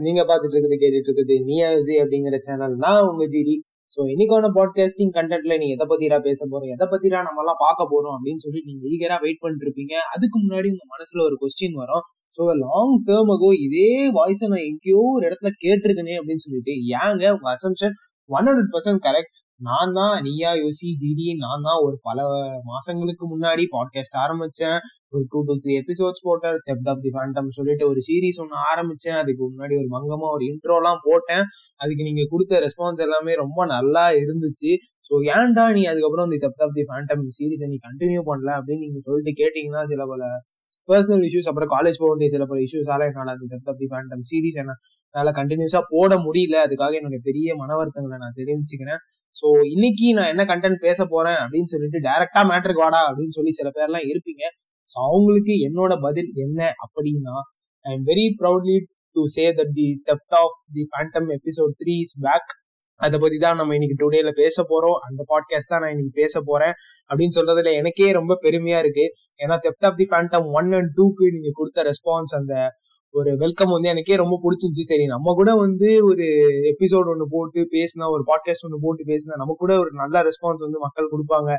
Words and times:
நீங்க 0.00 0.22
பாத்துட்டு 0.24 0.54
இருக்குது 0.54 0.78
கேட்டுட்டு 0.78 1.10
இருக்குது 1.10 1.36
நியாசி 1.46 1.96
அப்படிங்கிற 2.02 2.38
சேனல் 2.40 2.76
நான் 2.76 3.08
உங்க 3.08 3.26
ஜிடி 3.26 3.56
ஸோ 3.90 4.00
இன்னைக்கான 4.06 4.48
பாட்காஸ்டிங் 4.56 5.12
கண்டென்ட்ல 5.14 5.54
நீங்க 5.58 5.74
எதை 5.74 5.86
பத்திரா 5.88 6.18
பேச 6.20 6.46
போறோம் 6.46 6.70
எதை 6.70 6.86
பத்திரா 6.86 7.20
நம்ம 7.22 7.40
எல்லாம் 7.40 7.60
பார்க்க 7.60 7.88
போறோம் 7.90 8.14
அப்படின்னு 8.16 8.36
சொல்லி 8.36 8.60
நீங்க 8.64 8.84
ஈகரா 8.88 9.16
வெயிட் 9.20 9.40
பண்ணிட்டு 9.40 9.66
இருப்பீங்க 9.66 9.94
அதுக்கு 10.12 10.38
முன்னாடி 10.40 10.68
உங்க 10.70 10.84
மனசுல 10.92 11.24
ஒரு 11.24 11.36
கொஸ்டின் 11.40 11.74
வரும். 11.74 12.04
ஸோ 12.34 12.44
லாங் 12.60 12.94
டேர்ம் 13.06 13.32
அகோ 13.34 13.50
இதே 13.60 13.88
வாய்ஸை 14.12 14.48
நான் 14.48 14.66
எங்கேயோ 14.68 15.02
ஒரு 15.14 15.24
இடத்துல 15.28 15.52
கேட்டிருக்கனே 15.64 16.16
அப்படின்னு 16.20 16.44
சொல்லிட்டு 16.44 16.74
ஏங்க 16.98 17.24
உங்க 17.32 17.48
assumption 17.56 17.96
one 18.30 18.48
hundred 18.48 18.72
percent 18.72 19.02
correct 19.02 19.36
நான் 19.60 19.92
தான் 19.92 20.14
நீயா 20.22 20.50
யோசி 20.54 20.88
ஜிடி 21.02 21.26
நான் 21.36 21.64
தான் 21.66 21.80
ஒரு 21.86 21.96
பல 22.02 22.18
மாசங்களுக்கு 22.70 23.24
முன்னாடி 23.32 23.64
பாட்காஸ்ட் 23.74 24.16
ஆரம்பிச்சேன். 24.22 24.78
ஒரு 25.08 25.24
டூ 25.28 25.38
டூ 25.44 25.54
த்ரீ 25.64 25.72
எபிசோட்ஸ் 25.80 26.22
போட்டேன். 26.22 26.58
தெப்ட் 26.68 26.88
ஆஃப் 26.92 27.02
தி 27.02 27.10
ஃபேண்டம் 27.16 27.48
சொல்லிட்டு 27.48 27.84
ஒரு 27.88 28.00
சீரீஸ் 28.08 28.38
ஒன்று 28.38 28.56
ஆரம்பிச்சேன். 28.70 29.18
அதுக்கு 29.22 29.42
முன்னாடி 29.50 29.74
ஒரு 29.80 29.88
மங்கமா 29.96 30.28
ஒரு 30.36 30.44
இன்ட்ரோலாம் 30.50 31.02
போட்டேன். 31.02 31.44
அதுக்கு 31.76 32.02
நீங்க 32.02 32.24
கொடுத்த 32.30 32.62
ரெஸ்பான்ஸ் 32.66 33.04
எல்லாமே 33.06 33.34
ரொம்ப 33.34 33.66
நல்லா 33.66 34.04
இருந்துச்சு. 34.22 34.72
ஸோ 35.08 35.16
ஏன்டா 35.34 35.66
நீ 35.72 35.84
அதுக்கப்புறம் 35.84 36.30
இந்த 36.30 36.40
தெப்ட் 36.46 36.64
ஆஃப் 36.68 36.76
தி 36.78 36.84
ஃபேண்டம் 36.90 37.26
சீரீஸை 37.40 37.68
நீ 37.74 37.78
கண்டினியூ 37.88 38.22
பண்ணல 38.30 38.52
அப்படின்னு 38.60 38.86
நீங்க 38.86 39.02
சொல்லிட்டு 39.08 39.34
கேட்டீங்கன்னா 39.42 39.84
சில 39.84 40.06
பல 40.06 40.22
பர்சனல் 40.90 41.24
இஷ்யூஸ் 41.28 41.48
அப்புறம் 41.50 41.70
காலேஜ் 41.74 41.98
போக 42.00 42.10
வேண்டிய 42.12 42.28
சில 42.34 42.44
பல 42.50 42.58
இஷ்யூஸால 42.66 43.06
என்னால் 43.10 43.30
அந்த 43.34 43.46
theft 43.52 43.70
of 43.72 43.80
the 43.82 43.88
phantom 43.92 44.22
series 44.30 44.58
என்னால் 44.62 45.30
கண்டினியூஸாக 45.40 45.84
போட 45.94 46.10
முடியல. 46.26 46.56
அதுக்காக 46.66 46.98
என்னுடைய 47.00 47.20
பெரிய 47.28 47.54
மன 47.60 47.76
வருத்தங்களை 47.80 48.18
நான் 48.24 48.36
தெரிவிச்சுக்கிறேன். 48.40 49.00
ஸோ 49.36 49.46
இன்னைக்கு 49.74 50.08
நான் 50.18 50.30
என்ன 50.32 50.44
கண்டென்ட் 50.52 50.80
பேச 50.86 51.06
போறேன் 51.14 51.38
அப்படின்னு 51.44 51.72
சொல்லிட்டு 51.74 52.00
டேரக்டா 52.08 52.42
மேட்ருக்கு 52.52 52.84
வாடா 52.84 53.02
அப்படின்னு 53.08 53.36
சொல்லி 53.38 53.54
சில 53.60 53.70
பேர்லாம் 53.78 54.06
இருப்பீங்க. 54.12 54.44
ஸோ 54.90 54.96
அவங்களுக்கு 55.08 55.54
என்னோட 55.68 55.92
பதில் 56.06 56.30
என்ன 56.44 56.60
அப்படின்னா 56.84 57.36
I 57.84 57.92
am 57.96 58.06
very 58.08 58.26
proudly 58.40 58.78
to 59.16 59.22
say 59.36 59.44
that 59.60 59.74
the 59.78 59.88
theft 60.08 60.34
of 60.42 60.56
the 60.76 60.82
phantom 60.90 61.28
episode 61.38 61.72
three 61.82 61.94
is 62.06 62.16
back 62.26 62.50
அதை 63.00 63.18
பத்தி 63.18 63.38
தான் 63.38 63.56
நம்ம 63.56 63.76
இன்னைக்கு 63.76 63.98
டுடேல 64.00 64.30
பேச 64.30 64.62
போறோம். 64.62 64.98
அந்த 65.08 65.24
பாட்காஸ்ட் 65.28 65.70
தான் 65.72 65.80
நான் 65.80 65.94
இன்னைக்கு 65.94 66.20
பேச 66.20 66.42
போறேன். 66.44 66.72
அப்படின்னு 67.10 67.36
சொல்றதுல 67.38 67.72
எனக்கே 67.72 68.10
ரொம்ப 68.12 68.38
பெருமையா 68.42 68.78
இருக்கு. 68.78 69.06
ஏன்னா 69.42 69.56
theft 69.64 69.86
of 69.86 69.96
the 69.96 70.06
phantom 70.10 70.46
one 70.52 70.72
and 70.72 70.92
டூக்கு 70.96 71.24
நீங்க 71.32 71.50
கொடுத்த 71.52 71.82
ரெஸ்பான்ஸ் 71.82 72.34
அந்த 72.38 72.54
ஒரு 73.14 73.30
வெல்கம் 73.36 73.72
வந்து 73.74 73.88
எனக்கே 73.92 74.16
ரொம்ப 74.20 74.34
பிடிச்சிருந்துச்சு. 74.42 74.84
சரி 74.90 75.04
நம்ம 75.12 75.32
கூட 75.38 75.50
வந்து 75.62 75.88
ஒரு 76.08 76.26
எபிசோட் 76.72 77.08
ஒன்று 77.12 77.24
போட்டு 77.32 77.60
பேசினா 77.72 78.04
ஒரு 78.14 78.22
பாட்காஸ்ட் 78.28 78.66
ஒன்று 78.66 78.78
போட்டு 78.84 79.02
பேசினா 79.08 79.38
நம்ம 79.42 79.54
கூட 79.62 79.72
ஒரு 79.78 79.90
நல்ல 79.92 80.22
ரெஸ்பான்ஸ் 80.28 80.62
வந்து 80.66 80.78
மக்கள் 80.84 81.08
கொடுப்பாங்க 81.14 81.50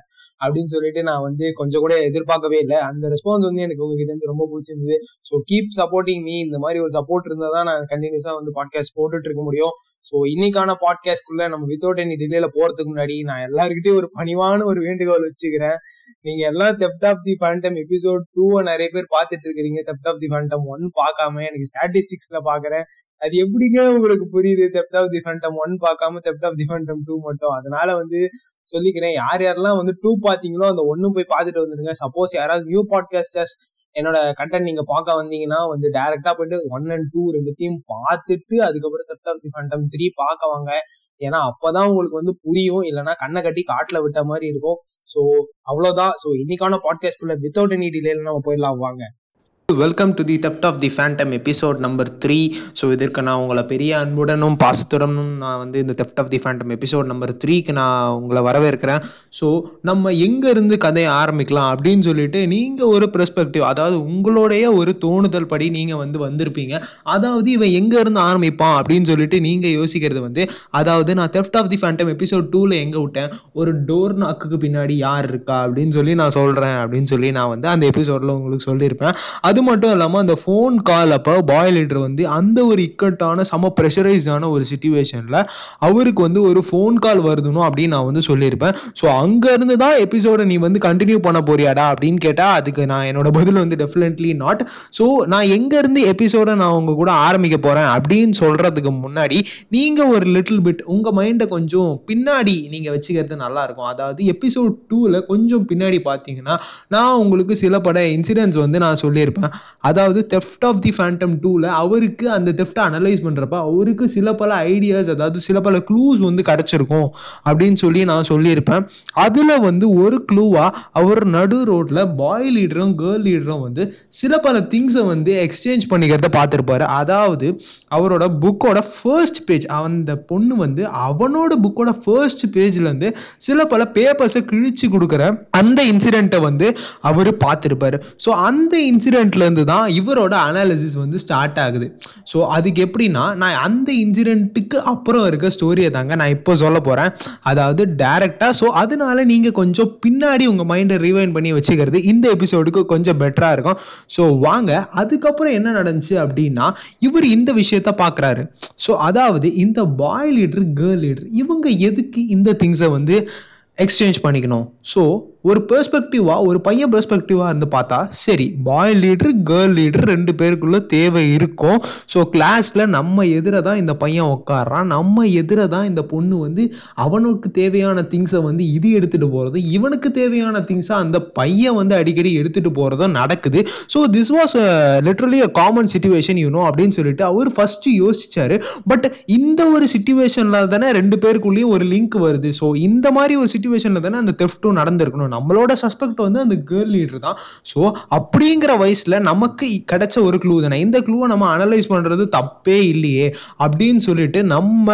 அப்படின்னு 0.41 0.69
சொல்லிட்டு 0.75 1.01
நான் 1.09 1.23
வந்து 1.27 1.45
கொஞ்சம் 1.59 1.83
கூட 1.85 1.95
எதிர்பார்க்கவே 2.09 2.59
இல்லை. 2.65 2.77
அந்த 2.89 3.03
ரெஸ்பான்ஸ் 3.13 3.47
வந்து 3.49 3.65
எனக்கு 3.67 3.83
உங்ககிட்ட 3.85 4.11
இருந்து 4.13 4.31
ரொம்ப 4.31 4.45
பிடிச்சிருந்தது. 4.51 4.97
ஸோ 5.29 5.41
கீப் 5.51 5.69
சப்போர்ட்டிங் 5.79 6.23
மீ 6.29 6.35
இந்த 6.39 6.59
மாதிரி 6.65 6.81
ஒரு 6.85 6.93
சப்போர்ட் 6.97 7.27
இருந்தால் 7.31 7.55
தான் 7.57 7.67
நான் 7.71 7.89
கண்டினியூஸாக 7.93 8.35
வந்து 8.39 8.53
பாட்காஸ்ட் 8.59 8.95
போட்டுட்டு 8.99 9.29
இருக்க 9.29 9.45
முடியும். 9.49 9.73
ஸோ 10.11 10.23
இன்னைக்கான 10.35 10.77
பாட்காஸ்ட்குள்ள 10.85 11.49
நம்ம 11.55 11.67
வித்தவுட் 11.73 12.01
எனி 12.05 12.17
டிலேல 12.23 12.49
போறதுக்கு 12.57 12.93
முன்னாடி 12.93 13.17
நான் 13.31 13.45
எல்லாருக்கிட்டையும் 13.49 13.99
ஒரு 14.01 14.09
பணிவான 14.21 14.59
ஒரு 14.71 14.79
வேண்டுகோள் 14.87 15.27
வச்சுக்கிறேன். 15.29 15.77
நீங்க 16.25 16.41
எல்லாம் 16.53 16.79
theft 16.85 17.05
of 17.11 17.23
the 17.27 17.35
phantom 17.43 17.77
episode 17.85 18.25
two 18.33 18.47
நிறைய 18.71 18.89
பேர் 18.95 19.13
பார்த்துட்டு 19.17 19.47
இருக்கிறீங்க. 19.49 19.79
Theft 19.91 20.09
of 20.13 20.23
the 20.23 20.29
phantom 20.33 20.65
one 20.73 20.85
பார்க்காம 21.01 21.40
எனக்கு 21.45 21.69
ஸ்டாட்டிஸ்டிக்ஸ்ல 21.71 22.39
பாக்குறேன் 22.49 22.85
அது 23.21 23.35
எப்படிங்க 23.43 23.79
உங்களுக்கு 23.95 24.25
புரியுது? 24.35 24.65
Theft 24.77 24.97
of 24.97 25.11
the 25.11 25.19
phantom 25.25 25.55
one 25.55 25.73
பார்க்காம 25.81 26.21
theft 26.27 26.45
of 26.45 26.55
the 26.55 26.65
phantom 26.69 27.01
two 27.05 27.19
மட்டும். 27.19 27.49
அதனால 27.49 27.95
வந்து 27.95 28.29
சொல்லிக்கிறேன் 28.67 29.13
யார் 29.13 29.41
யாரெல்லாம் 29.41 29.77
வந்து 29.77 29.95
டூ 30.01 30.11
பாத்தீங்களோ 30.21 30.65
அந்த 30.67 30.83
ஒன்னும் 30.85 31.11
போய் 31.11 31.31
பார்த்துட்டு 31.33 31.63
வந்துருங்க 31.65 31.93
சப்போஸ் 32.03 32.31
யாராவது 32.31 32.65
நியூ 32.65 32.83
பாட்காஸ்டர்ஸ் 32.89 33.55
என்னோட 33.95 34.17
கண்டென்ட் 34.39 34.61
நீங்க 34.61 34.83
பார்க்க 34.85 35.23
வந்தீங்கன்னா 35.23 35.67
வந்து 35.67 35.87
டைரக்டா 35.89 36.31
போயிட்டு 36.37 36.57
ஒன் 36.69 36.89
அண்ட் 36.89 37.07
டூ 37.11 37.21
ரெண்டுத்தையும் 37.31 37.79
பார்த்துட்டு 37.93 38.57
அதுக்கப்புறம் 38.67 39.07
theft 39.07 39.29
of 39.29 39.41
the 39.41 39.49
phantom 39.55 39.85
three 39.93 40.05
பார்க்க 40.15 40.47
வாங்க. 40.47 40.71
ஏன்னா 41.19 41.39
அப்பதான் 41.49 41.87
உங்களுக்கு 41.87 42.19
வந்து 42.19 42.39
புரியும். 42.41 42.81
இல்லைன்னா 42.81 43.13
கண்ணை 43.17 43.41
கட்டி 43.41 43.63
காட்டுல 43.67 44.01
விட்ட 44.01 44.23
மாதிரி 44.23 44.47
இருக்கும். 44.47 44.77
சோ 45.13 45.19
அவ்வளவுதான். 45.61 46.13
சோ 46.21 46.29
இன்னைக்கான 46.41 46.79
பாட்காஸ்ட் 46.85 47.25
வித்தவுட் 47.45 47.75
எனி 47.77 47.89
டிலேல 47.97 48.21
நம்ம 48.21 48.41
போயிடலாம். 48.45 48.77
வாங்க. 48.77 49.03
Welcome 49.79 50.11
to 50.17 50.23
the 50.29 50.35
theft 50.43 50.65
of 50.67 50.79
the 50.81 50.89
phantom 50.95 51.31
episode 51.37 51.77
number 51.85 52.09
three 52.23 52.37
so 52.79 52.85
இதற்கு 52.95 53.21
நான் 53.27 53.39
உங்களை 53.43 53.63
பெரிய 53.71 53.91
அன்புடனும் 54.03 54.55
பாசத்துடனும் 54.63 55.31
நான் 55.43 55.59
வந்து 55.61 55.77
இந்த 55.83 55.93
theft 55.99 56.19
of 56.21 56.31
the 56.33 56.39
phantom 56.43 56.71
episode 56.75 57.09
number 57.11 57.33
த்ரீக்கு 57.43 57.73
நான் 57.79 58.15
உங்களை 58.19 58.41
வரவேற்கிறேன். 58.47 59.01
ஸோ 59.39 59.47
நம்ம 59.89 60.11
எங்கேருந்து 60.27 60.77
கதையை 60.85 61.11
ஆரம்பிக்கலாம் 61.21 61.69
அப்படின்னு 61.73 62.05
சொல்லிட்டு 62.09 62.41
நீங்கள் 62.53 62.91
ஒரு 62.95 63.07
பெர்ஸ்பெக்டிவ் 63.15 63.65
அதாவது 63.71 63.97
உங்களுடைய 64.09 64.65
ஒரு 64.79 64.93
தோணுதல் 65.05 65.49
படி 65.53 65.67
நீங்கள் 65.77 66.01
வந்து 66.03 66.19
வந்திருப்பீங்க. 66.25 66.73
அதாவது 67.15 67.49
இவன் 67.55 67.73
எங்கேருந்து 67.79 68.21
ஆரம்பிப்பான் 68.29 68.75
அப்படின்னு 68.79 69.09
சொல்லிட்டு 69.11 69.39
நீங்கள் 69.47 69.75
யோசிக்கிறது 69.79 70.23
வந்து 70.27 70.45
அதாவது 70.81 71.11
நான் 71.21 71.33
theft 71.37 71.59
of 71.61 71.71
the 71.73 71.79
phantom 71.83 72.13
episode 72.15 72.51
டூவில் 72.55 72.77
எங்கே 72.83 72.99
விட்டேன்? 73.05 73.31
ஒரு 73.61 73.73
டோர் 73.91 74.17
நாக்குக்கு 74.23 74.59
பின்னாடி 74.65 74.97
யார் 75.05 75.29
இருக்கா 75.31 75.57
அப்படின்னு 75.65 75.95
சொல்லி 75.99 76.15
நான் 76.23 76.35
சொல்கிறேன் 76.39 76.77
அப்படின்னு 76.83 77.11
சொல்லி 77.13 77.31
நான் 77.39 77.51
வந்து 77.55 77.69
அந்த 77.75 77.85
எபிசோடில் 77.93 78.35
உங்களுக்கு 78.37 78.69
சொல்லியிருப்பேன். 78.71 79.15
அது 79.49 79.59
அது 79.61 79.69
மட்டும் 79.69 79.91
இல்லாமல் 79.95 80.21
அந்த 80.23 80.35
ஃபோன் 80.41 80.75
கால் 80.87 81.11
அப்போ 81.15 81.33
பாய் 81.49 81.71
லீடர் 81.73 81.97
வந்து 82.05 82.23
அந்த 82.37 82.59
ஒரு 82.69 82.81
இக்கட்டான 82.87 83.43
சம 83.49 83.69
ப்ரெஷரைஸ்டான 83.77 84.47
ஒரு 84.53 84.63
சுச்சுவேஷனில் 84.69 85.37
அவருக்கு 85.87 86.21
வந்து 86.25 86.41
ஒரு 86.49 86.61
ஃபோன் 86.67 86.95
கால் 87.03 87.21
வருதுணும் 87.27 87.65
அப்படின்னு 87.67 87.93
நான் 87.95 88.07
வந்து 88.07 88.23
சொல்லியிருப்பேன். 88.29 88.75
ஸோ 88.99 89.05
அங்கேருந்து 89.23 89.75
தான் 89.83 89.95
எபிசோடை 90.05 90.45
நீ 90.51 90.55
வந்து 90.65 90.79
கண்டினியூ 90.87 91.17
பண்ண 91.27 91.41
போறியாடா 91.49 91.85
அப்படின்னு 91.91 92.19
கேட்டால் 92.25 92.55
அதுக்கு 92.61 92.85
நான் 92.93 93.05
என்னோட 93.09 93.31
பதில் 93.37 93.61
வந்து 93.63 93.79
டெஃபினெட்லி 93.83 94.31
நாட் 94.41 94.63
ஸோ 94.99 95.07
நான் 95.33 95.47
எங்கேருந்து 95.57 96.03
எபிசோடை 96.13 96.55
நான் 96.63 96.77
உங்க 96.79 96.95
கூட 97.01 97.11
ஆரம்பிக்க 97.27 97.59
போகிறேன் 97.67 97.89
அப்படின்னு 97.97 98.35
சொல்கிறதுக்கு 98.41 98.93
முன்னாடி 99.03 99.39
நீங்கள் 99.77 100.11
ஒரு 100.15 100.27
லிட்டில் 100.37 100.63
பிட் 100.67 100.83
உங்கள் 100.95 101.17
மைண்டை 101.19 101.47
கொஞ்சம் 101.55 101.93
பின்னாடி 102.11 102.57
நீங்கள் 102.73 102.95
வச்சுக்கிறது 102.97 103.39
நல்லா 103.45 103.63
இருக்கும் 103.67 103.91
அதாவது 103.93 104.23
எபிசோட் 104.35 104.75
டூவில் 104.91 105.19
கொஞ்சம் 105.31 105.67
பின்னாடி 105.71 106.01
பார்த்தீங்கன்னா 106.09 106.57
நான் 106.95 107.19
உங்களுக்கு 107.23 107.61
சில 107.63 107.75
பட 107.87 107.99
இன்சிடென்ட்ஸ் 108.17 108.61
வந்து 108.65 108.77
நான் 108.87 109.01
சொல்லியிருப்பேன். 109.05 109.50
அதாவது 109.89 110.19
தெஃப்ட் 110.33 110.65
ஆஃப் 110.69 110.81
தி 110.85 110.91
ஃபேண்டம் 110.97 111.35
டூவில் 111.43 111.67
அவருக்கு 111.81 112.25
அந்த 112.37 112.49
தெஃப்டை 112.59 112.81
அனலைஸ் 112.89 113.23
பண்ணுறப்ப 113.25 113.57
அவருக்கு 113.67 114.07
சில 114.15 114.33
பல 114.41 114.51
ஐடியாஸ் 114.73 115.11
அதாவது 115.15 115.39
சில 115.47 115.57
பல 115.61 115.77
க்ளூஸ் 115.89 116.21
வந்து 116.27 116.43
கிடச்சிருக்கும் 116.49 117.07
அப்படின்னு 117.45 117.79
சொல்லி 117.83 118.01
நான் 118.11 118.29
சொல்லியிருப்பேன். 118.29 118.83
அதில் 119.25 119.53
வந்து 119.59 119.85
ஒரு 120.03 120.17
க்ளூவாக 120.31 120.69
அவர் 120.99 121.23
நடு 121.35 121.59
ரோட்டில் 121.71 122.01
பாய் 122.21 122.49
லீடரும் 122.55 122.93
கேர்ள் 123.01 123.25
லீடரும் 123.27 123.63
வந்து 123.67 123.83
சில 124.19 124.39
பல 124.39 124.59
திங்ஸை 124.73 125.03
வந்து 125.05 125.31
எக்ஸ்சேஞ்ச் 125.45 125.89
பண்ணிக்கிறத 125.91 126.29
பார்த்துருப்பாரு. 126.37 126.85
அதாவது 126.99 127.47
அவரோட 127.95 128.25
புக்கோட 128.43 128.79
ஃபர்ஸ்ட் 128.91 129.41
பேஜ் 129.45 129.67
அந்த 129.79 130.11
பொண்ணு 130.31 130.55
வந்து 130.55 130.83
அவனோட 131.07 131.51
புக்கோட 131.65 131.91
ஃபர்ஸ்ட் 132.03 132.45
பேஜ்லேருந்து 132.55 133.09
சில 133.47 133.65
பல 133.65 133.81
பேப்பர்ஸை 133.97 134.41
கிழிச்சு 134.51 134.85
கொடுக்குற 134.93 135.23
அந்த 135.59 135.79
இன்சிடெண்ட்டை 135.91 136.39
வந்து 136.39 136.67
அவர் 137.09 137.29
பார்த்துருப்பாரு. 137.45 137.97
ஸோ 138.25 138.29
அந்த 138.49 138.73
இன்சிடென்ட்ல 139.31 139.47
இருந்து 139.47 139.63
தான் 139.71 139.87
இவரோட 139.99 140.33
அனாலிசிஸ் 140.47 140.95
வந்து 141.01 141.17
ஸ்டார்ட் 141.23 141.59
ஆகுது. 141.65 141.87
ஸோ 142.31 142.37
அதுக்கு 142.55 142.79
எப்படின்னா 142.87 143.23
நான் 143.41 143.57
அந்த 143.67 143.89
இன்சிடென்ட்டுக்கு 144.03 144.77
அப்புறம் 144.91 145.25
இருக்க 145.29 145.49
ஸ்டோரியை 145.55 145.89
தாங்க 145.97 146.15
நான் 146.21 146.33
இப்போ 146.37 146.51
சொல்ல 146.63 146.77
போறேன். 146.87 147.11
அதாவது 147.51 147.83
டேரெக்டாக 148.01 148.53
ஸோ 148.61 148.67
அதனால 148.81 149.25
நீங்கள் 149.31 149.55
கொஞ்சம் 149.61 149.91
பின்னாடி 150.05 150.45
உங்கள் 150.51 150.69
மைண்டை 150.73 150.97
ரிவைன் 151.07 151.35
பண்ணி 151.37 151.51
வச்சுக்கிறது 151.57 152.01
இந்த 152.13 152.27
எபிசோடுக்கு 152.35 152.83
கொஞ்சம் 152.93 153.19
பெட்டராக 153.23 153.55
இருக்கும். 153.57 153.79
ஸோ 154.15 154.23
வாங்க 154.47 154.71
அதுக்கப்புறம் 155.03 155.55
என்ன 155.59 155.69
நடந்துச்சு 155.79 156.15
அப்படின்னா 156.25 156.67
இவர் 157.07 157.27
இந்த 157.35 157.51
விஷயத்த 157.61 157.93
பார்க்குறாரு 158.03 158.43
ஸோ 158.85 158.93
அதாவது 159.09 159.47
இந்த 159.65 159.79
பாய் 160.03 160.33
லீடர் 160.37 160.67
கேர்ள் 160.81 161.03
லீடர் 161.05 161.29
இவங்க 161.43 161.67
எதுக்கு 161.89 162.21
இந்த 162.37 162.49
திங்ஸை 162.63 162.89
வந்து 162.97 163.17
எக்ஸ்சேஞ்ச் 163.83 164.17
பண்ணிக்கணும்? 164.23 164.65
ஸோ 164.93 165.01
ஒரு 165.49 165.59
பெர்ஸ்பெக்டிவாக 165.69 166.45
ஒரு 166.49 166.59
பையன் 166.65 166.91
பெர்ஸ்பெக்டிவாக 166.93 167.47
இருந்து 167.51 167.67
பார்த்தா 167.75 167.99
சரி 168.23 168.45
பாய் 168.67 168.95
லீடர் 169.03 169.31
கேர்ள் 169.49 169.73
லீடர் 169.79 170.05
ரெண்டு 170.11 170.33
பேருக்குள்ள 170.39 170.77
தேவை 170.93 171.23
இருக்கும். 171.37 171.79
ஸோ 172.13 172.19
கிளாஸில் 172.33 172.83
நம்ம 172.95 173.25
எதிராக 173.37 173.63
தான் 173.67 173.79
இந்த 173.81 173.93
பையன் 174.03 174.29
உட்காடுறான் 174.35 174.87
நம்ம 174.95 175.25
எதிர 175.41 175.65
தான் 175.75 175.87
இந்த 175.91 176.01
பொண்ணு 176.11 176.35
வந்து 176.45 176.65
அவனுக்கு 177.05 177.49
தேவையான 177.59 178.03
திங்ஸை 178.11 178.41
வந்து 178.49 178.65
இது 178.77 178.89
எடுத்துகிட்டு 178.99 179.29
போகிறது 179.35 179.57
இவனுக்கு 179.77 180.11
தேவையான 180.19 180.61
திங்ஸை 180.69 180.95
அந்த 181.05 181.19
பையன் 181.39 181.77
வந்து 181.79 181.95
அடிக்கடி 182.01 182.33
எடுத்துகிட்டு 182.41 182.73
போகிறதும் 182.79 183.17
நடக்குது. 183.21 183.59
So 183.95 184.01
this 184.17 184.31
was 184.37 184.55
literally 185.07 185.41
a 185.47 185.49
common 185.59 185.91
situation 185.95 186.41
you know 186.43 186.63
அப்படின்னு 186.69 186.97
சொல்லிட்டு 186.99 187.25
அவர் 187.31 187.51
ஃபஸ்ட்டு 187.57 187.95
யோசிச்சாரு. 188.03 188.57
பட் 188.93 189.07
இந்த 189.39 189.61
ஒரு 189.73 189.87
சுச்சுவேஷனில் 189.95 190.71
தானே 190.75 190.87
ரெண்டு 190.99 191.17
பேருக்குள்ளேயும் 191.25 191.73
ஒரு 191.77 191.87
லிங்க் 191.95 192.19
வருது. 192.27 192.51
ஸோ 192.61 192.65
இந்த 192.87 193.07
மாதிரி 193.19 193.35
ஒரு 193.43 193.51
சுச்சுவேஷனில் 193.57 194.05
தானே 194.07 194.23
அந்த 194.23 194.35
தெஃப்ட்டும் 194.43 194.79
நடந்திருக்கணும். 194.81 195.29
நம்மளோட 195.33 195.71
சஸ்பெக்ட் 195.83 196.23
வந்து 196.25 196.39
அந்த 196.39 196.57
கேர்ள் 196.69 196.91
லீடர் 196.95 197.25
தான். 197.27 197.37
ஸோ 197.71 197.79
அப்படிங்கிற 198.17 198.71
வயசுல 198.83 199.19
நமக்கு 199.29 199.67
கிடைச்ச 199.91 200.17
ஒரு 200.21 200.37
க்ளூ 200.37 200.55
தானே. 200.61 200.79
இந்த 200.79 200.99
க்ளூவை 200.99 201.27
நம்ம 201.33 201.49
அனலைஸ் 201.57 201.91
பண்றது 201.93 202.25
தப்பே 202.37 202.79
இல்லையே 202.93 203.27
அப்படின்னு 203.59 204.01
சொல்லிட்டு 204.07 204.41
நம்ம 204.55 204.87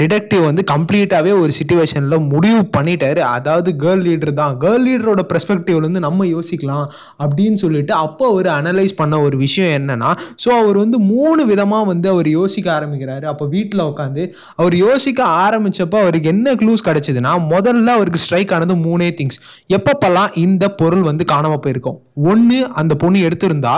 டிடெக்டிவ் 0.00 0.42
வந்து 0.48 0.62
கம்ப்ளீட்டாகவே 0.70 1.32
ஒரு 1.42 1.52
சுச்சுவேஷனில் 1.58 2.26
முடிவு 2.32 2.60
பண்ணிட்டாரு. 2.76 3.20
அதாவது 3.36 3.70
கேர்ள் 3.82 4.02
லீடர் 4.06 4.32
தான். 4.40 4.54
கேர்ள் 4.64 4.84
லீடரோட 4.86 5.22
பெர்ஸ்பெக்டிவ்லேருந்து 5.30 6.02
நம்ம 6.06 6.26
யோசிக்கலாம் 6.34 6.86
அப்படின்னு 7.24 7.58
சொல்லிட்டு 7.64 7.92
அப்போ 8.04 8.24
அவர் 8.32 8.48
அனலைஸ் 8.56 8.94
பண்ண 9.00 9.20
ஒரு 9.26 9.36
விஷயம் 9.44 9.74
என்னன்னா 9.78 10.10
ஸோ 10.44 10.50
அவர் 10.60 10.78
வந்து 10.82 10.98
மூணு 11.12 11.44
விதமாக 11.52 11.88
வந்து 11.92 12.08
அவர் 12.14 12.28
யோசிக்க 12.38 12.68
ஆரம்பிக்கிறாரு. 12.78 13.24
அப்போ 13.32 13.46
வீட்டில் 13.54 13.86
உட்காந்து 13.90 14.24
அவர் 14.60 14.76
யோசிக்க 14.86 15.20
ஆரம்பித்தப்போ 15.46 15.98
அவருக்கு 16.04 16.32
என்ன 16.34 16.54
க்ளூஸ் 16.62 16.86
கிடச்சிதுன்னா 16.88 17.32
முதல்ல 17.54 17.88
அவருக்கு 17.98 18.22
ஸ்ட்ரைக் 18.24 18.54
ஆனது 18.56 18.76
மூணே 18.86 19.08
திங்ஸ் 19.20 19.40
எப்பப்பெல்லாம் 19.78 20.30
இந்த 20.44 20.64
பொருள் 20.82 21.04
வந்து 21.10 21.24
காணாமல் 21.32 21.62
போயிருக்கோம்? 21.64 21.98
ஒன்று 22.30 22.58
அந்த 22.80 22.92
பொண்ணு 23.02 23.18
எடுத்திருந்தா 23.26 23.74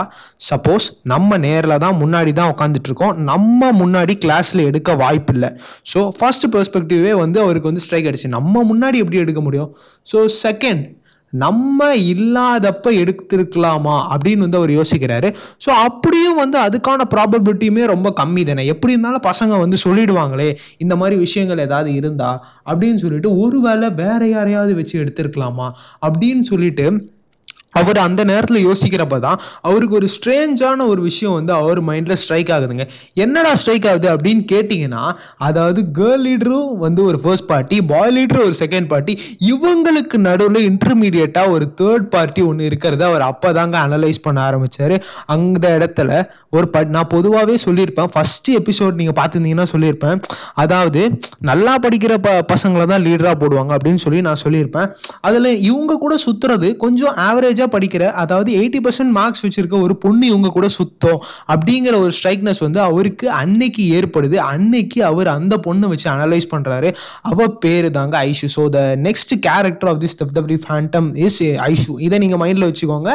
சப்போஸ் 0.49 0.85
நம்ம 1.11 1.37
நேரில் 1.45 1.81
தான் 1.83 1.97
முன்னாடி 2.01 2.31
தான் 2.39 2.51
உட்காந்துட்டு 2.53 2.89
இருக்கோம். 2.89 3.15
நம்ம 3.31 3.71
முன்னாடி 3.81 4.13
கிளாஸில் 4.23 4.67
எடுக்க 4.69 4.95
வாய்ப்பு 5.03 5.33
இல்லை 5.35 5.49
ஸோ 5.93 6.09
ஃபர்ஸ்ட் 6.17 6.45
பெர்ஸ்பெக்டிவே 6.55 7.13
வந்து 7.13 7.39
அவருக்கு 7.39 7.69
வந்து 7.69 7.81
ஸ்ட்ரைக் 7.81 8.05
அடிச்சு 8.05 8.27
நம்ம 8.27 8.63
முன்னாடி 8.63 8.95
எப்படி 8.95 9.17
எடுக்க 9.17 9.41
முடியும்? 9.41 9.75
ஸோ 10.13 10.19
செகண்ட் 10.43 10.85
நம்ம 11.33 11.95
இல்லாதப்ப 11.95 12.87
எடுத்திருக்கலாமா? 13.01 13.95
அப்படின்னு 14.13 14.37
வந்து 14.37 14.57
அவர் 14.57 14.69
யோசிக்கிறாரு. 14.69 15.29
ஸோ 15.65 15.69
அப்படியும் 15.87 16.35
வந்து 16.35 16.57
அதுக்கான 16.59 17.07
ப்ராபபிலிட்டியுமே 17.15 17.85
ரொம்ப 17.85 18.13
கம்மி 18.19 18.43
தானே. 18.45 18.65
எப்படி 18.65 18.93
இருந்தாலும் 18.93 19.23
பசங்க 19.23 19.59
வந்து 19.59 19.77
சொல்லிடுவாங்களே 19.85 20.49
இந்த 20.77 20.95
மாதிரி 20.95 21.15
விஷயங்கள் 21.15 21.57
ஏதாவது 21.57 21.93
இருந்தா 21.93 22.29
அப்படின்னு 22.65 22.95
சொல்லிட்டு 22.95 23.37
ஒருவேளை 23.37 23.89
வேற 23.89 24.21
யாரையாவது 24.27 24.75
வச்சு 24.75 24.95
எடுத்திருக்கலாமா? 25.03 25.67
அப்படின்னு 26.07 26.41
சொல்லிட்டு 26.41 26.85
அவர் 27.73 27.99
அந்த 28.05 28.21
நேரத்துல 28.31 28.61
யோசிக்கிறப்ப 28.67 29.19
தான் 29.19 29.39
அவருக்கு 29.61 29.95
ஒரு 29.95 30.07
ஸ்ட்ரேஞ்சான 30.15 30.87
ஒரு 30.87 31.01
விஷயம் 31.01 31.33
வந்து 31.33 31.53
அவர் 31.53 31.79
மைண்ட்ல 31.89 32.15
ஸ்ட்ரைக் 32.23 32.51
ஆகுதுங்க. 32.55 32.85
என்னடா 33.23 33.51
ஸ்ட்ரைக் 33.55 33.87
ஆகுது 33.91 34.09
அப்படின்னு 34.13 34.43
கேட்டிங்கன்னா 34.51 35.03
அதாவது 35.47 35.81
கேர்ள் 35.99 36.23
லீடரும் 36.25 36.71
வந்து 36.77 37.01
ஒரு 37.03 37.19
ஃபர்ஸ்ட் 37.23 37.47
பார்ட்டி 37.51 37.79
பாய் 37.91 38.13
லீடரும் 38.17 38.47
ஒரு 38.49 38.57
செகண்ட் 38.59 38.87
பார்ட்டி 38.87 39.13
இவங்களுக்கு 39.51 40.17
நடுவில் 40.27 40.67
இன்டர்மீடியட்டா 40.69 41.43
ஒரு 41.49 41.65
தேர்ட் 41.81 42.07
பார்ட்டி 42.15 42.41
ஒன்று 42.41 42.69
இருக்கிறத 42.69 43.03
அவர் 43.11 43.25
அப்பதாங்க 43.31 43.75
அனலைஸ் 43.85 44.21
பண்ண 44.21 44.39
ஆரம்பிச்சாரு. 44.49 44.95
அந்த 45.35 45.65
இடத்துல 45.77 46.11
ஒரு 46.49 46.67
ப 46.69 46.83
நான் 46.95 47.11
பொதுவாகவே 47.13 47.55
சொல்லியிருப்பேன் 47.65 48.09
ஃபர்ஸ்ட் 48.13 48.49
எபிசோட் 48.59 48.99
நீங்க 48.99 49.13
பார்த்துருந்தீங்கன்னா 49.19 49.67
சொல்லியிருப்பேன் 49.71 50.19
அதாவது 50.63 51.01
நல்லா 51.49 51.73
படிக்கிற 51.85 52.13
ப 52.25 52.29
பசங்களை 52.53 52.85
தான் 52.85 53.03
லீடரா 53.05 53.33
போடுவாங்க 53.41 53.71
அப்படின்னு 53.77 54.01
சொல்லி 54.03 54.19
நான் 54.21 54.41
சொல்லியிருப்பேன். 54.43 54.87
அதில் 55.21 55.49
இவங்க 55.69 55.97
கூட 55.97 56.15
சுத்துறது 56.25 56.67
கொஞ்சம் 56.83 57.15
காலேஜா 57.63 57.75
படிக்கிற 57.75 58.03
அதாவது 58.13 58.49
எயிட்டி 58.59 58.79
பர்சன்ட் 58.85 59.13
மார்க்ஸ் 59.17 59.43
வச்சிருக்க 59.45 59.75
ஒரு 59.81 59.95
பொண்ணு 59.95 60.23
இவங்க 60.27 60.49
கூட 60.49 60.67
சுத்தம் 60.67 61.19
அப்படிங்கிற 61.47 61.93
ஒரு 62.03 62.11
ஸ்ட்ரைக்னஸ் 62.17 62.59
வந்து 62.59 62.79
அவருக்கு 62.79 63.25
அன்னைக்கு 63.31 63.83
ஏற்படுது. 63.99 64.35
அன்னைக்கு 64.35 65.03
அவர் 65.03 65.27
அந்த 65.27 65.55
பொண்ணை 65.57 65.87
வச்சு 65.87 66.07
அனலைஸ் 66.09 66.51
பண்றாரு. 66.51 66.91
அவ 67.21 67.47
பேரு 67.65 67.91
தாங்க 67.91 68.17
Aishu 68.25 68.49
so 68.57 68.65
the 68.69 68.81
next 69.07 69.33
character 69.47 69.91
of 69.93 70.01
this 70.03 70.17
phantom 70.67 71.09
is 71.27 71.41
Aishu. 71.69 71.99
இதை 71.99 72.17
நீங்க 72.17 72.37
மைண்ட்ல 72.45 72.69
வச்சுக்கோங்க. 72.71 73.11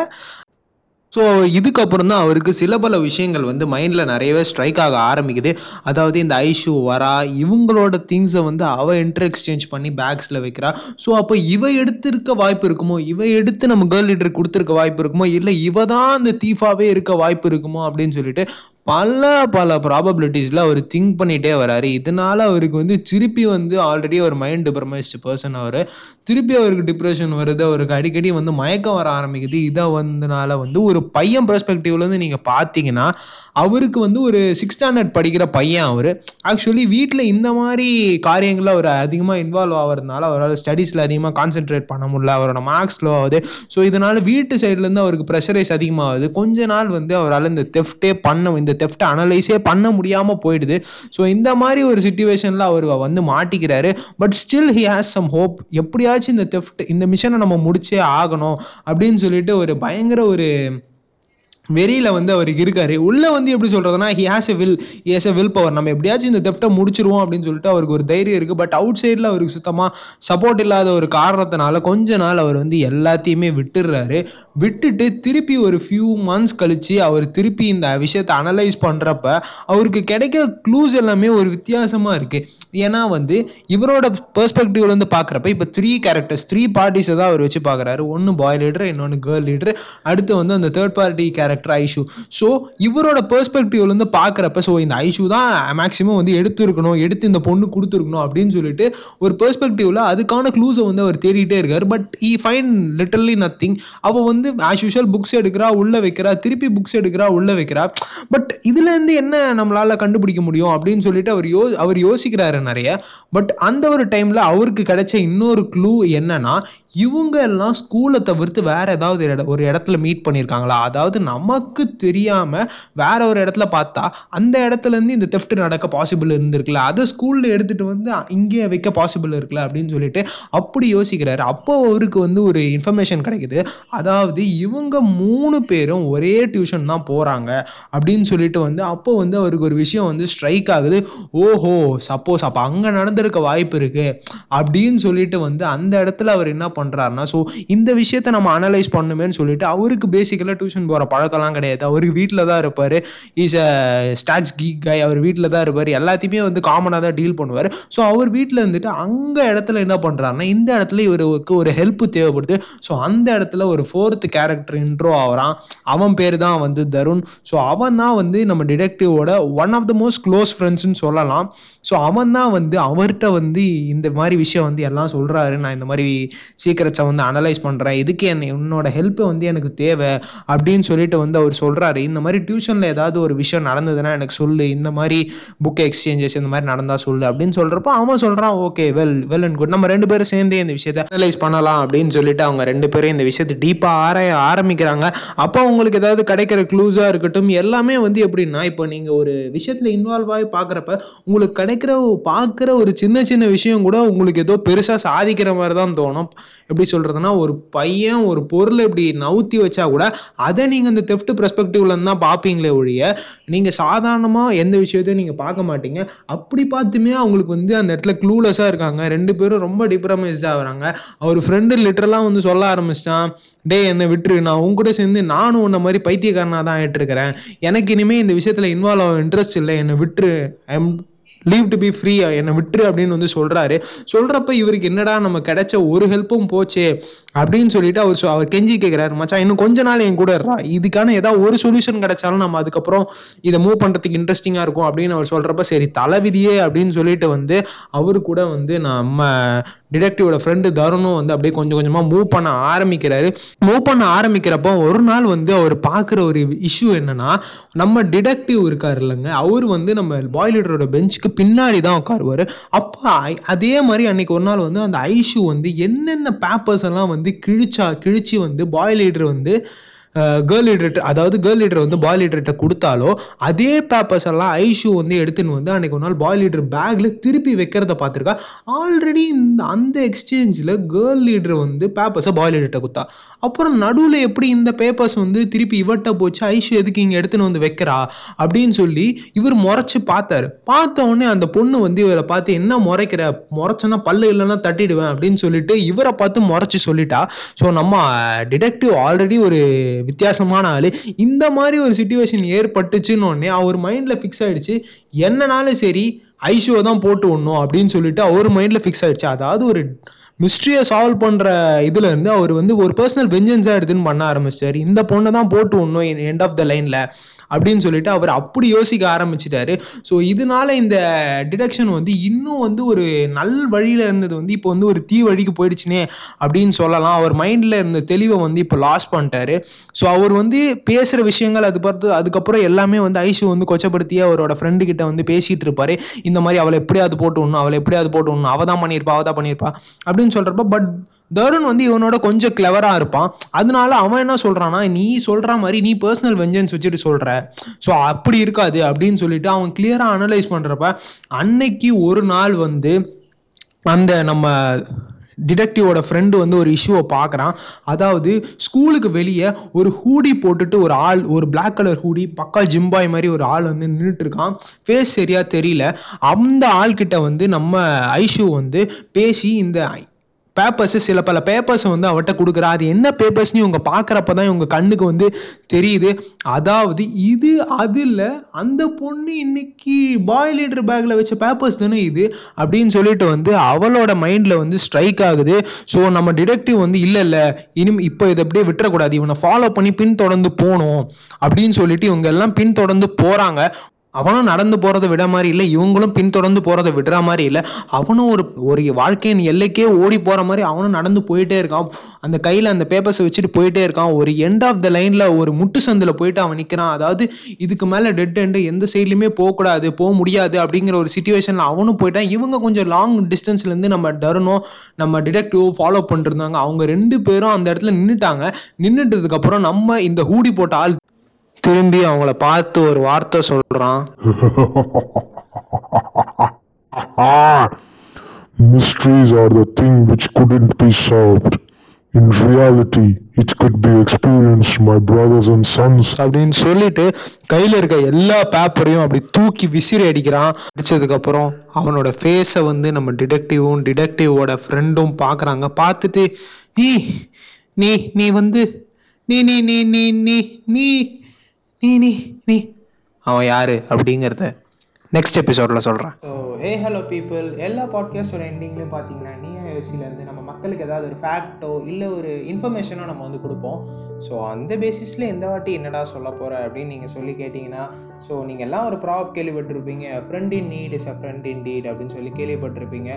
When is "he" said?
54.78-54.84, 64.18-64.24, 102.22-102.36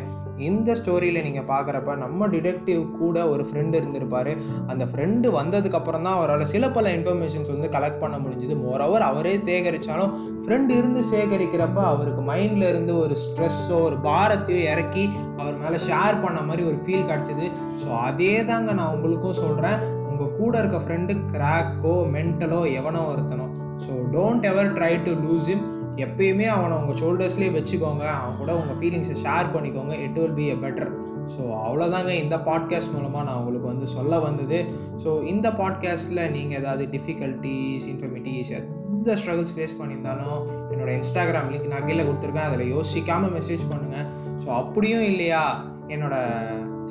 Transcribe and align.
இந்த 0.50 0.75
ஸ்டோரியில் 0.79 1.24
நீங்கள் 1.27 1.48
பார்க்குறப்ப 1.53 1.95
நம்ம 2.03 2.27
டிடெக்டிவ் 2.36 2.83
கூட 3.00 3.24
ஒரு 3.31 3.45
ஃப்ரெண்டு 3.48 3.79
இருந்திருப்பார். 3.81 4.31
அந்த 4.74 4.86
ஃப்ரெண்டு 4.91 5.29
வந்ததுக்கப்புறம் 5.39 6.05
தான் 6.07 6.17
அவரால் 6.19 6.45
சில 6.53 6.69
பல 6.77 6.91
இன்ஃபர்மேஷன்ஸ் 6.98 7.51
வந்து 7.55 7.69
கலெக்ட் 7.77 8.01
பண்ண 8.03 8.19
முடிஞ்சுது. 8.25 8.57
மோரோவர் 8.65 9.07
அவரே 9.10 9.33
சேகரித்தாலும் 9.50 10.13
ஃப்ரெண்டு 10.43 10.77
இருந்து 10.81 11.03
சேகரிக்கிறப்ப 11.12 11.79
அவருக்கு 11.93 12.24
மைண்டில் 12.31 12.69
இருந்து 12.71 12.93
ஒரு 13.05 13.17
ஸ்ட்ரெஸ்ஸோ 13.24 13.79
ஒரு 13.88 14.00
பாரத்தையோ 14.07 14.62
இறக்கி 14.75 15.07
அவர் 15.41 15.60
மேலே 15.65 15.79
ஷேர் 15.89 16.21
பண்ண 16.25 16.39
மாதிரி 16.48 16.63
ஒரு 16.71 16.79
ஃபீல் 16.86 17.10
கிடச்சி 17.10 17.30
கிடச்சிது 17.31 17.50
ஸோ 17.81 17.89
அதே 17.97 18.45
தாங்க 18.45 18.71
நான் 18.79 18.93
உங்களுக்கும் 18.95 19.39
சொல்கிறேன் 19.43 19.79
உங்கள் 20.09 20.35
கூட 20.39 20.53
இருக்க 20.59 20.77
ஃப்ரெண்டு 20.77 21.13
கிராக்கோ 21.33 21.93
மென்டலோ 22.15 22.61
எவனோ 22.79 23.01
ஒருத்தனோ. 23.11 23.45
So 23.83 23.91
don't 24.15 24.47
ever 24.50 24.73
try 24.73 25.03
to 25.03 25.11
lose 25.25 25.47
him 25.53 25.63
எப்பயுமே 26.05 26.45
அவனை 26.55 26.73
உங்கள் 26.81 27.00
ஷோல்டர்ஸ்லேயே 27.01 27.51
வச்சுக்கோங்க. 27.55 28.03
அவன் 28.19 28.38
கூட 28.41 28.51
உங்கள் 28.59 28.77
ஃபீலிங்ஸை 28.79 29.15
ஷேர் 29.23 29.53
பண்ணிக்கோங்க. 29.55 29.93
It 30.05 30.19
will 30.19 30.38
be 30.39 30.45
a 30.47 30.57
better 30.65 30.91
so 31.33 31.41
அவ்வளோதாங்க 31.65 32.11
இந்த 32.23 32.35
பாட்காஸ்ட் 32.47 32.93
மூலமாக 32.93 33.25
நான் 33.27 33.39
உங்களுக்கு 33.39 33.67
வந்து 33.71 33.88
சொல்ல 33.88 34.19
வந்தது. 34.19 34.59
ஸோ 35.03 35.09
இந்த 35.23 35.50
பாட்காஸ்ட்டில் 35.59 36.23
நீங்கள் 36.38 36.59
ஏதாவது 36.61 36.85
டிஃபிகல்ட்டிஸ் 36.95 37.88
இன்ஃபர்மிட்டிஸ் 37.91 38.51
எந்த 38.59 39.15
ஸ்ட்ரகிள்ஸ் 39.19 39.55
ஃபேஸ் 39.57 39.77
பண்ணியிருந்தாலும் 39.79 40.39
என்னோட 40.71 40.89
இன்ஸ்டாகிராம் 41.00 41.51
லிங்க் 41.51 41.73
நான் 41.73 41.88
கீழே 41.89 42.03
கொடுத்துருக்கேன். 42.03 42.50
அதில் 42.50 42.73
யோசிக்காமல் 42.75 43.35
மெசேஜ் 43.39 43.69
பண்ணுங்கள் 43.71 44.07
ஸோ 44.43 44.50
அப்படியும் 44.61 45.07
இல்லையா? 45.11 45.43
என்னோட 45.88 46.15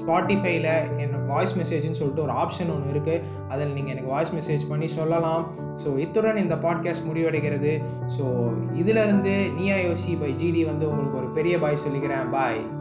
ஸ்பாட்டிஃபைல 0.07 0.99
என்ன 0.99 1.17
வாய்ஸ் 1.27 1.59
மெசேஜ்னு 1.59 1.99
சொல்லிட்டு 2.01 2.23
ஒரு 2.23 2.33
ஆப்ஷன் 2.33 2.73
ஒன்று 2.75 3.01
இருக்குது 3.01 3.23
அதில் 3.49 3.73
நீங்கள் 3.73 3.93
எனக்கு 3.93 4.11
வாய்ஸ் 4.11 4.35
மெசேஜ் 4.35 4.69
பண்ணி 4.69 4.87
சொல்லலாம். 4.87 5.53
ஸோ 5.85 5.99
இத்துடன் 5.99 6.37
இந்த 6.37 6.55
பாட்காஸ்ட் 6.55 7.09
முடிவடைகிறது. 7.13 7.83
ஸோ 8.19 8.53
இதிலிருந்து 8.75 9.51
நீயா 9.57 9.75
யோசி 9.75 10.21
பை 10.21 10.35
ஜிடி 10.35 10.65
வந்து 10.65 10.91
உங்களுக்கு 10.91 11.19
ஒரு 11.19 11.31
பெரிய 11.31 11.59
பாய் 11.59 11.83
சொல்லிக்கிறேன். 11.89 12.31
பாய் 12.31 12.79